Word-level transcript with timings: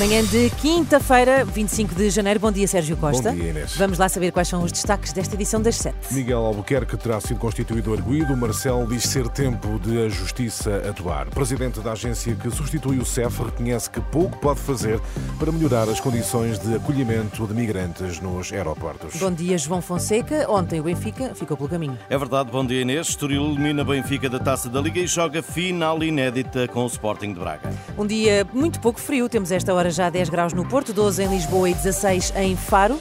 Manhã 0.00 0.24
de 0.24 0.48
quinta-feira, 0.62 1.44
25 1.44 1.94
de 1.94 2.08
janeiro. 2.08 2.40
Bom 2.40 2.50
dia, 2.50 2.66
Sérgio 2.66 2.96
Costa. 2.96 3.32
Bom 3.32 3.36
dia, 3.36 3.50
Inês. 3.50 3.76
Vamos 3.76 3.98
lá 3.98 4.08
saber 4.08 4.32
quais 4.32 4.48
são 4.48 4.62
os 4.62 4.72
destaques 4.72 5.12
desta 5.12 5.34
edição 5.34 5.60
das 5.60 5.76
sete. 5.76 6.14
Miguel 6.14 6.38
Albuquerque 6.38 6.96
terá 6.96 7.20
sido 7.20 7.38
constituído 7.38 7.92
arguído. 7.92 8.34
Marcel 8.34 8.86
diz 8.88 9.02
ser 9.02 9.28
tempo 9.28 9.78
de 9.78 10.06
a 10.06 10.08
Justiça 10.08 10.74
atuar. 10.88 11.28
O 11.28 11.32
presidente 11.32 11.80
da 11.80 11.92
agência 11.92 12.34
que 12.34 12.50
substitui 12.50 12.96
o 12.96 13.04
CEF 13.04 13.42
reconhece 13.42 13.90
que 13.90 14.00
pouco 14.00 14.38
pode 14.38 14.58
fazer 14.60 14.98
para 15.38 15.52
melhorar 15.52 15.86
as 15.86 16.00
condições 16.00 16.58
de 16.58 16.76
acolhimento 16.76 17.46
de 17.46 17.52
migrantes 17.52 18.20
nos 18.20 18.50
aeroportos. 18.54 19.16
Bom 19.16 19.30
dia, 19.30 19.58
João 19.58 19.82
Fonseca. 19.82 20.50
Ontem 20.50 20.80
o 20.80 20.84
Benfica 20.84 21.34
ficou 21.34 21.58
pelo 21.58 21.68
caminho. 21.68 21.98
É 22.08 22.16
verdade, 22.16 22.50
bom 22.50 22.64
dia 22.64 22.80
Inês. 22.80 23.08
Estoril 23.08 23.44
elimina 23.44 23.84
Benfica 23.84 24.30
da 24.30 24.38
Taça 24.38 24.70
da 24.70 24.80
Liga 24.80 24.98
e 24.98 25.06
joga 25.06 25.42
final 25.42 26.02
inédita 26.02 26.66
com 26.68 26.84
o 26.84 26.86
Sporting 26.86 27.34
de 27.34 27.40
Braga. 27.40 27.70
Um 27.98 28.06
dia 28.06 28.46
muito 28.54 28.80
pouco 28.80 28.98
frio. 28.98 29.28
Temos 29.28 29.52
esta 29.52 29.74
hora 29.74 29.89
já 29.90 30.10
10 30.10 30.28
graus 30.28 30.52
no 30.52 30.64
Porto, 30.64 30.92
12 30.92 31.22
em 31.22 31.28
Lisboa 31.28 31.70
e 31.70 31.74
16 31.74 32.32
em 32.36 32.56
Faro. 32.56 33.00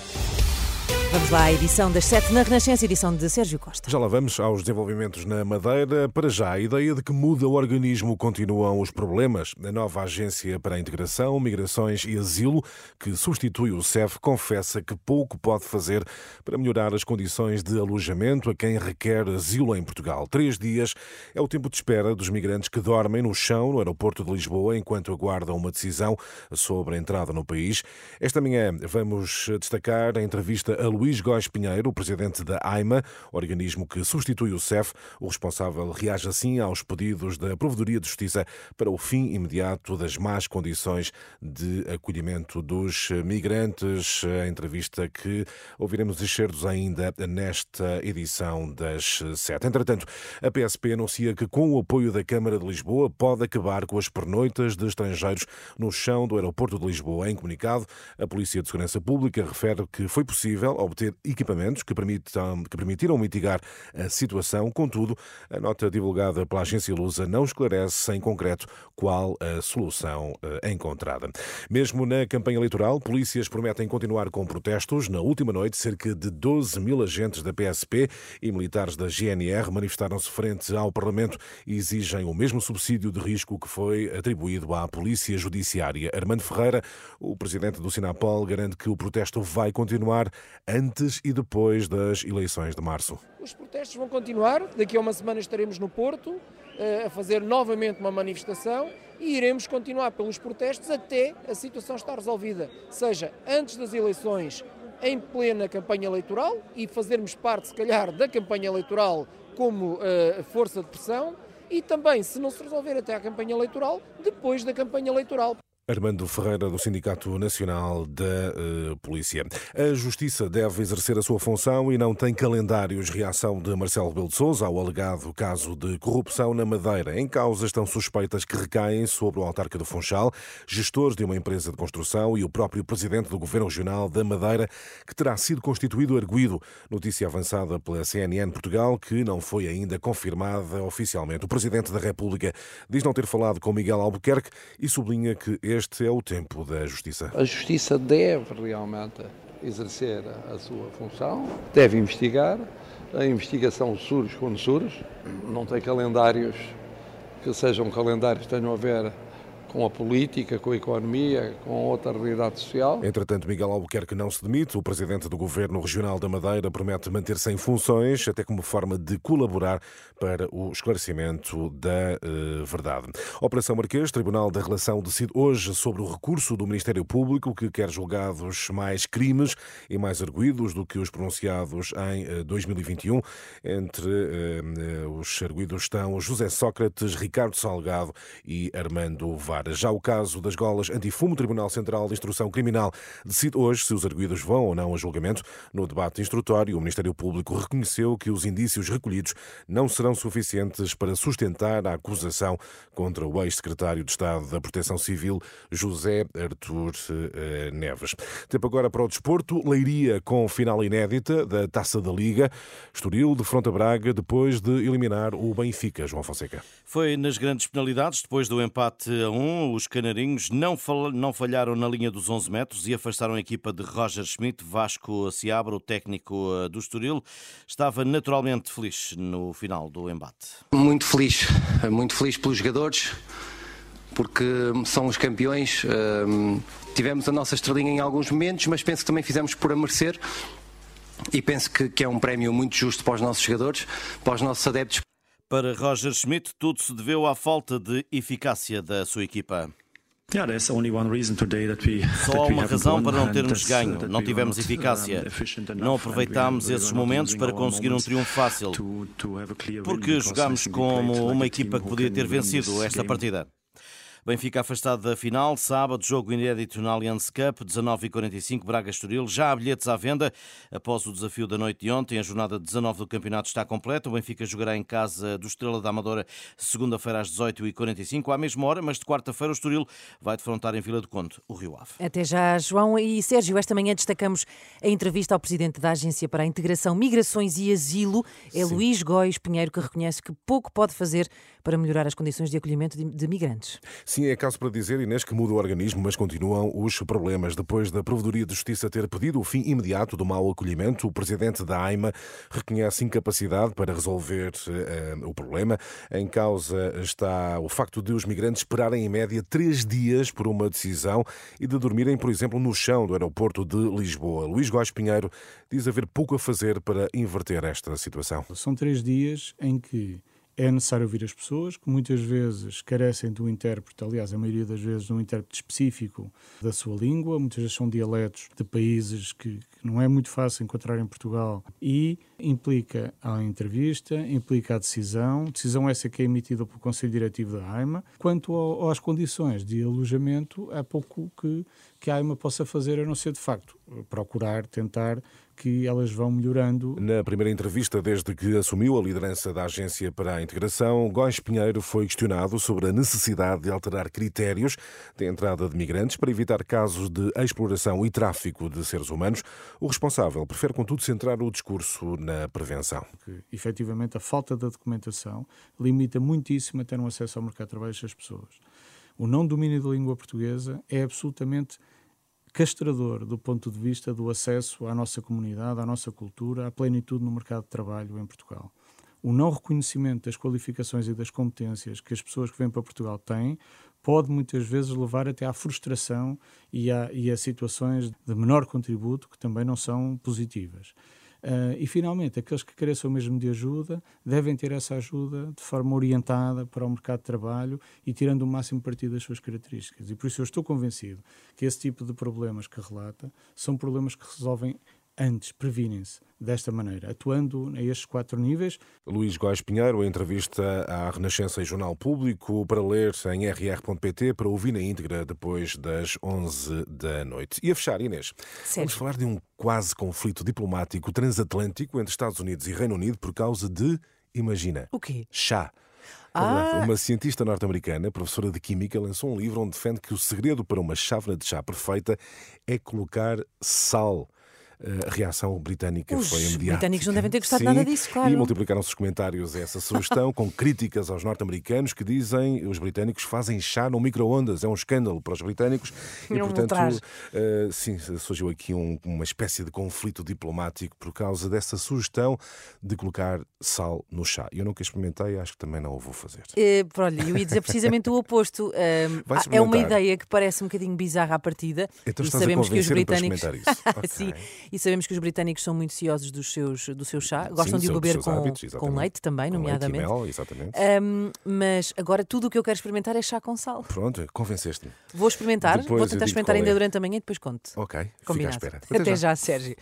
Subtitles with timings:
[1.12, 3.90] Vamos lá à edição das 7 na Renascença, edição de Sérgio Costa.
[3.90, 6.08] Já lá vamos aos desenvolvimentos na Madeira.
[6.08, 9.56] Para já, a ideia de que muda o organismo continuam os problemas.
[9.64, 12.64] A nova Agência para a Integração, Migrações e Asilo,
[13.00, 16.04] que substitui o CEF, confessa que pouco pode fazer
[16.46, 20.28] para melhorar as condições de alojamento a quem requer asilo em Portugal.
[20.28, 20.94] Três dias
[21.34, 24.78] é o tempo de espera dos migrantes que dormem no chão no aeroporto de Lisboa
[24.78, 26.16] enquanto aguardam uma decisão
[26.54, 27.82] sobre a entrada no país.
[28.20, 33.88] Esta manhã vamos destacar a entrevista a Luís Góes Pinheiro, o presidente da AIMA, organismo
[33.88, 34.92] que substitui o CEF.
[35.18, 40.18] O responsável reage assim aos pedidos da Provedoria de Justiça para o fim imediato das
[40.18, 44.26] más condições de acolhimento dos migrantes.
[44.44, 45.46] A entrevista que
[45.78, 49.68] ouviremos excertos ainda nesta edição das sete.
[49.68, 50.06] Entretanto,
[50.42, 54.10] a PSP anuncia que, com o apoio da Câmara de Lisboa, pode acabar com as
[54.10, 55.46] pernoitas de estrangeiros
[55.78, 57.32] no chão do aeroporto de Lisboa.
[57.32, 57.86] Em comunicado,
[58.18, 63.18] a Polícia de Segurança Pública refere que foi possível obter equipamentos que, permitam, que permitiram
[63.18, 63.60] mitigar
[63.94, 64.70] a situação.
[64.72, 65.18] Contudo,
[65.50, 71.30] a nota divulgada pela agência Lusa não esclarece em concreto qual a solução eh, encontrada.
[71.70, 75.08] Mesmo na campanha eleitoral, polícias prometem continuar com protestos.
[75.08, 78.10] Na última noite, cerca de 12 mil agentes da PSP
[78.42, 83.60] e militares da GNR manifestaram-se frente ao Parlamento e exigem o mesmo subsídio de risco
[83.60, 86.12] que foi atribuído à Polícia Judiciária.
[86.14, 86.82] Armando Ferreira,
[87.20, 90.30] o presidente do Sinapol, garante que o protesto vai continuar
[90.80, 93.20] antes e depois das eleições de março.
[93.40, 94.66] Os protestos vão continuar.
[94.78, 96.40] Daqui a uma semana estaremos no Porto
[96.78, 102.16] eh, a fazer novamente uma manifestação e iremos continuar pelos protestos até a situação estar
[102.16, 104.64] resolvida, seja antes das eleições,
[105.02, 110.82] em plena campanha eleitoral e fazermos parte, se calhar, da campanha eleitoral como uh, força
[110.82, 111.36] de pressão
[111.70, 115.58] e também, se não se resolver até a campanha eleitoral, depois da campanha eleitoral.
[115.90, 119.44] Armando Ferreira, do Sindicato Nacional da uh, Polícia.
[119.76, 123.10] A Justiça deve exercer a sua função e não tem calendários.
[123.10, 127.20] Reação de Marcelo Rebelo de Sousa ao alegado caso de corrupção na Madeira.
[127.20, 130.32] Em causa estão suspeitas que recaem sobre o autarca do Funchal,
[130.68, 134.70] gestores de uma empresa de construção e o próprio presidente do Governo Regional da Madeira,
[135.08, 136.62] que terá sido constituído arguído.
[136.88, 141.46] Notícia avançada pela CNN Portugal, que não foi ainda confirmada oficialmente.
[141.46, 142.54] O presidente da República
[142.88, 146.86] diz não ter falado com Miguel Albuquerque e sublinha que este é o tempo da
[146.86, 147.32] justiça.
[147.36, 149.24] A justiça deve realmente
[149.64, 152.58] exercer a sua função, deve investigar.
[153.14, 155.04] A investigação surge quando surge,
[155.44, 156.56] não tem calendários
[157.44, 159.12] que sejam calendários que tenham a ver
[159.70, 163.00] com a política, com a economia, com outra realidade social.
[163.04, 164.78] Entretanto, Miguel Albuquerque não se demite.
[164.78, 169.18] O presidente do Governo Regional da Madeira promete manter-se em funções, até como forma de
[169.20, 169.80] colaborar
[170.20, 173.08] para o esclarecimento da uh, verdade.
[173.40, 177.90] Operação Marquês, Tribunal da Relação decide hoje sobre o recurso do Ministério Público que quer
[177.90, 179.56] julgados mais crimes
[179.90, 183.22] e mais arguídos do que os pronunciados em uh, 2021.
[183.64, 188.14] Entre uh, os arguídos estão José Sócrates, Ricardo Salgado
[188.44, 189.59] e Armando Vaz.
[189.68, 192.92] Já o caso das golas antifumo, o Tribunal Central de Instrução Criminal
[193.26, 195.44] decide hoje se os arguídos vão ou não a julgamento.
[195.74, 199.34] No debate instrutório, o Ministério Público reconheceu que os indícios recolhidos
[199.68, 202.58] não serão suficientes para sustentar a acusação
[202.94, 208.16] contra o ex-secretário de Estado da Proteção Civil, José Artur eh, Neves.
[208.48, 209.68] Tempo agora para o desporto.
[209.68, 212.52] Leiria com final inédita da Taça da Liga.
[212.94, 216.64] Estoril de Fronta Braga depois de eliminar o Benfica, João Fonseca.
[216.86, 220.78] Foi nas grandes penalidades, depois do empate a 1, os canarinhos não,
[221.14, 224.64] não falharam na linha dos 11 metros e afastaram a equipa de Roger Schmidt.
[224.64, 227.24] Vasco Seabra, o técnico eh, do Estoril,
[227.68, 230.48] estava naturalmente feliz no final do embate.
[230.74, 231.48] Muito feliz,
[231.90, 233.12] muito feliz pelos jogadores,
[234.16, 234.44] porque
[234.86, 235.84] são os campeões.
[235.86, 236.60] Ehm,
[236.96, 240.20] tivemos a nossa estrelinha em alguns momentos, mas penso que também fizemos por a merecer.
[241.34, 243.86] E penso que, que é um prémio muito justo para os nossos jogadores,
[244.24, 245.02] para os nossos adeptos.
[245.50, 249.68] Para Roger Schmidt, tudo se deveu à falta de eficácia da sua equipa.
[252.24, 254.08] Só há uma razão para não termos ganho.
[254.08, 255.26] Não tivemos eficácia.
[255.76, 258.74] Não aproveitámos esses momentos para conseguir um triunfo fácil.
[259.84, 263.48] Porque jogámos como uma equipa que podia ter vencido esta partida.
[264.30, 269.28] Benfica afastado da final, sábado, jogo inédito na Allianz Cup, 19h45, Braga-Estoril.
[269.28, 270.32] Já há bilhetes à venda
[270.72, 272.20] após o desafio da noite de ontem.
[272.20, 274.08] A jornada 19 do campeonato está completa.
[274.08, 278.84] O Benfica jogará em casa do Estrela da Amadora segunda-feira às 18h45, à mesma hora,
[278.84, 279.88] mas de quarta-feira o Estoril
[280.22, 281.94] vai defrontar em Vila do Conde o Rio Ave.
[282.00, 283.58] Até já, João e Sérgio.
[283.58, 284.46] Esta manhã destacamos
[284.80, 288.24] a entrevista ao presidente da Agência para a Integração, Migrações e Asilo.
[288.54, 288.76] É Sim.
[288.76, 291.28] Luís Góis Pinheiro que reconhece que pouco pode fazer
[291.64, 293.80] para melhorar as condições de acolhimento de, de migrantes.
[294.06, 297.56] Sim, é caso para dizer, Inês, que muda o organismo, mas continuam os problemas.
[297.56, 301.64] Depois da Provedoria de Justiça ter pedido o fim imediato do mau acolhimento, o presidente
[301.64, 302.12] da AIMA
[302.50, 305.78] reconhece incapacidade para resolver uh, o problema.
[306.12, 310.70] Em causa está o facto de os migrantes esperarem em média três dias por uma
[310.70, 311.24] decisão
[311.60, 314.46] e de dormirem, por exemplo, no chão do aeroporto de Lisboa.
[314.46, 315.30] Luís Góes Pinheiro
[315.72, 318.44] diz haver pouco a fazer para inverter esta situação.
[318.56, 320.20] São três dias em que
[320.60, 324.66] é necessário ouvir as pessoas, que muitas vezes carecem de um intérprete, aliás, a maioria
[324.66, 326.30] das vezes de um intérprete específico
[326.62, 330.66] da sua língua, muitas vezes são dialetos de países que, que não é muito fácil
[330.66, 331.64] encontrar em Portugal.
[331.82, 337.58] E implica a entrevista, implica a decisão, decisão essa que é emitida pelo Conselho Diretivo
[337.58, 338.04] da AIMA.
[338.18, 341.66] Quanto ao, às condições de alojamento, há pouco que,
[342.00, 343.78] que a AIMA possa fazer, a não ser de facto
[344.10, 345.22] procurar, tentar
[345.60, 346.96] que elas vão melhorando.
[347.02, 351.82] Na primeira entrevista, desde que assumiu a liderança da Agência para a Integração, Góis Pinheiro
[351.82, 354.78] foi questionado sobre a necessidade de alterar critérios
[355.18, 359.44] de entrada de migrantes para evitar casos de exploração e tráfico de seres humanos.
[359.82, 363.06] O responsável prefere, contudo, centrar o discurso na prevenção.
[363.26, 365.46] Que, efetivamente, a falta da documentação
[365.78, 368.60] limita muitíssimo a ter um acesso ao mercado de trabalho das pessoas.
[369.20, 371.78] O não domínio da língua portuguesa é absolutamente
[372.54, 377.22] castrador do ponto de vista do acesso à nossa comunidade, à nossa cultura, à plenitude
[377.22, 378.72] no mercado de trabalho em Portugal.
[379.22, 383.20] O não reconhecimento das qualificações e das competências que as pessoas que vêm para Portugal
[383.20, 383.60] têm
[384.02, 386.40] pode muitas vezes levar até à frustração
[386.72, 390.94] e a, e a situações de menor contributo que também não são positivas.
[391.42, 395.96] Uh, e, finalmente, aqueles que careçam mesmo de ajuda devem ter essa ajuda de forma
[395.96, 400.10] orientada para o mercado de trabalho e tirando o máximo partido das suas características.
[400.10, 401.24] E por isso eu estou convencido
[401.56, 404.78] que esse tipo de problemas que relata são problemas que resolvem
[405.20, 408.80] antes, previnem-se desta maneira, atuando a estes quatro níveis.
[409.06, 414.72] Luís Góes Pinheiro, entrevista à Renascença e Jornal Público para ler em rr.pt, para ouvir
[414.72, 417.60] na íntegra depois das 11 da noite.
[417.62, 418.34] E a fechar, Inês,
[418.64, 418.78] certo.
[418.78, 423.34] vamos falar de um quase conflito diplomático transatlântico entre Estados Unidos e Reino Unido por
[423.34, 424.00] causa de,
[424.34, 425.26] imagina, o quê?
[425.30, 425.72] Chá.
[426.34, 426.82] Ah.
[426.84, 430.80] Uma cientista norte-americana, professora de Química, lançou um livro onde defende que o segredo para
[430.80, 432.18] uma chávena de chá perfeita
[432.68, 434.30] é colocar sal
[434.82, 436.62] a reação britânica os foi imediata.
[436.62, 438.32] Os britânicos não devem ter gostado Sim, nada disso, claro.
[438.32, 443.24] E multiplicaram-se os comentários a essa sugestão com críticas aos norte-americanos que dizem os britânicos
[443.24, 444.64] fazem chá no micro-ondas.
[444.64, 445.92] É um escândalo para os britânicos
[446.30, 451.50] e, não portanto, uh, sim, surgiu aqui um, uma espécie de conflito diplomático por causa
[451.50, 452.38] dessa sugestão
[452.82, 454.48] de colocar sal no chá.
[454.52, 456.44] Eu nunca experimentei, acho que também não o vou fazer.
[456.58, 458.72] Uh, olha, eu ia dizer precisamente o oposto.
[459.52, 461.90] É uma ideia que parece um bocadinho bizarra à partida.
[462.06, 463.42] Então e sabemos que os britânicos.
[463.44, 464.10] okay.
[464.10, 464.34] sim,
[464.72, 467.88] e sabemos que os britânicos são muito ciosos dos seus, do seu chá, gostam Sim,
[467.88, 470.06] de o beber com, hábitos, com leite também, com nomeadamente.
[470.06, 470.72] Leite mel, exatamente.
[471.02, 473.84] Um, mas agora tudo o que eu quero experimentar é chá com sal.
[473.84, 474.92] Pronto, convenceste-me.
[475.14, 476.74] Vou experimentar, depois vou tentar experimentar ainda é.
[476.74, 477.72] durante a manhã e depois conto.
[477.76, 478.54] Ok, Combinado.
[478.54, 478.78] fica à espera.
[478.78, 479.30] Até, Até já.
[479.30, 479.76] já, Sérgio.